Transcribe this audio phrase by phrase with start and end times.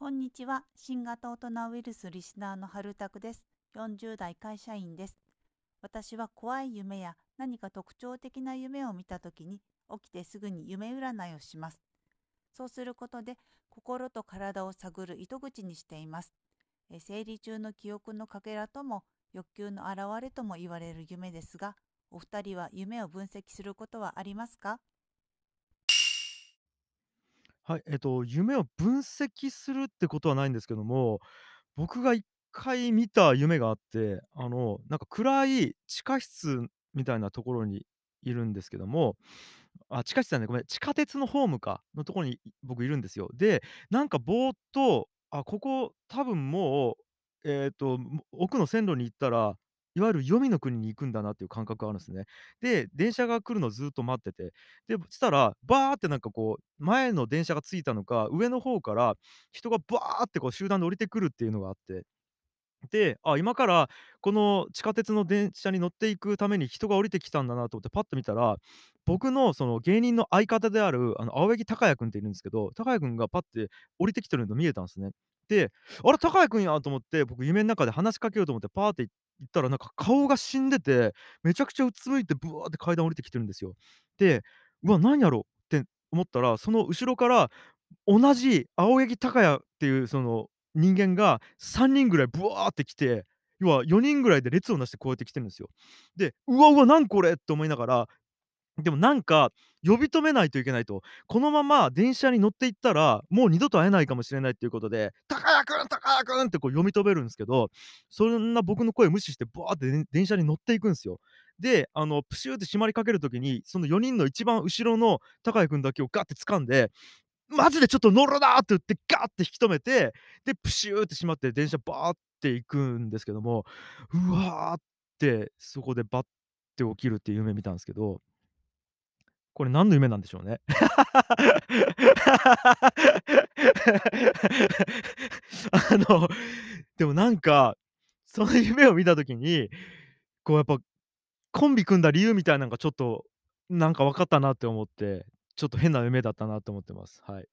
[0.00, 0.64] こんにちは。
[0.74, 3.42] 新型大人ウイルスリスナーの春拓です。
[3.76, 5.18] 40代会社員です。
[5.82, 9.60] 私は怖い夢や何か特徴的な夢を見たときに
[9.90, 11.78] 起きてすぐに夢占いをします。
[12.50, 13.34] そうすることで
[13.68, 16.32] 心と体を探る糸口にしています。
[16.88, 19.04] え生理中の記憶のかけらとも
[19.34, 21.76] 欲求の表れとも言われる夢ですが、
[22.10, 24.80] お二人は夢を分析することはありますか？
[27.70, 31.20] はい、えっと、夢を分析するってことはないんですけども、
[31.76, 37.86] 僕が1回見た夢があって、あの、なんか暗い地下室みたいなところに
[38.24, 39.16] いるんですけども、
[39.88, 43.28] あ、地下室じゃない、ごめん、地下鉄のホームか、のところに僕いるんですよ。
[43.34, 46.96] で、なんかぼーっと、あ、ここ多分も
[47.44, 48.00] う、えっと、
[48.32, 49.56] 奥の線路に行ったら、
[49.94, 52.24] いわゆる黄泉の国に行くんだなっていう感覚があるんですね。
[52.60, 54.52] で、電車が来るのずっと待ってて、
[54.88, 59.14] で、そしたら、バーってなんかこう、前の電車が着いたのか、上の方から
[59.52, 62.04] 人がバーってこう集団で降りてくるっていうのがあって
[62.90, 63.88] で、あ、今から
[64.20, 68.56] この地下鉄の電車に乗っていくために人が降りてきたんだなと思ってパッと見たら、
[69.04, 75.10] 僕のその芸人の相方である、あの、青柳貴也君っているんですけど、貴也君がパッて降りてきてるの見えたんですね。
[75.50, 75.72] で、
[76.04, 79.10] あれ、貴也君やと思って、僕夢ん中で話しかけようと思ってパーって行
[79.44, 83.74] ったら、なんか顔が死んでて、めちゃくちゃうつむいてブワーって階段降りてきてるんですよ。
[84.16, 84.42] で、
[84.84, 85.40] うわ、なんやろ？
[85.40, 87.50] って思ったら、その後ろから
[88.06, 93.24] 同じ青柳貴也っていうその人間が3人ぐらいブワーって来て、
[93.58, 95.68] 要は4人ぐらいで列をなしてこうやって来てるんですよ。
[96.16, 97.32] で、うわうわ、なんこれ？
[97.32, 98.06] って思いながら、
[98.80, 99.50] でもなんか
[99.86, 101.02] 呼び止めないといけないと。
[101.26, 107.70] このまま電車に乗っていったら、もう二度と会えないかもしれないっていうことで、「貴也君、貴也君！」ってこう読み止めるんですけど、
[108.08, 111.20] そんな僕の声無視してバーって電車に乗っていくんですよ。
[111.58, 116.90] で、あの、プシューって閉まりかける時に、その4人の一番後ろの貴也君だけをガッて掴んで
[117.50, 120.12] マジでちょっと乗るなって言ってガーって引き止めて、
[120.44, 123.64] で、プシューって閉まって電車バーって行くんですけども、
[124.14, 124.80] うわーっ
[125.18, 126.26] て、そこでバッ
[126.76, 128.20] て起きるっていう夢見たんですけど、
[129.60, 130.58] これ何の夢なんでしょうね。
[135.70, 136.26] あの、
[136.96, 137.76] でもなんか、
[138.24, 139.68] その夢を見た時に、
[140.44, 140.78] こうやっぱ、
[141.52, 143.26] コンビ組んだ理由みたいなんがちょっと、
[143.68, 145.26] なんか分かったなって思って、
[145.56, 147.20] ちょっと変な夢だったなと思ってます。
[147.26, 147.46] はい。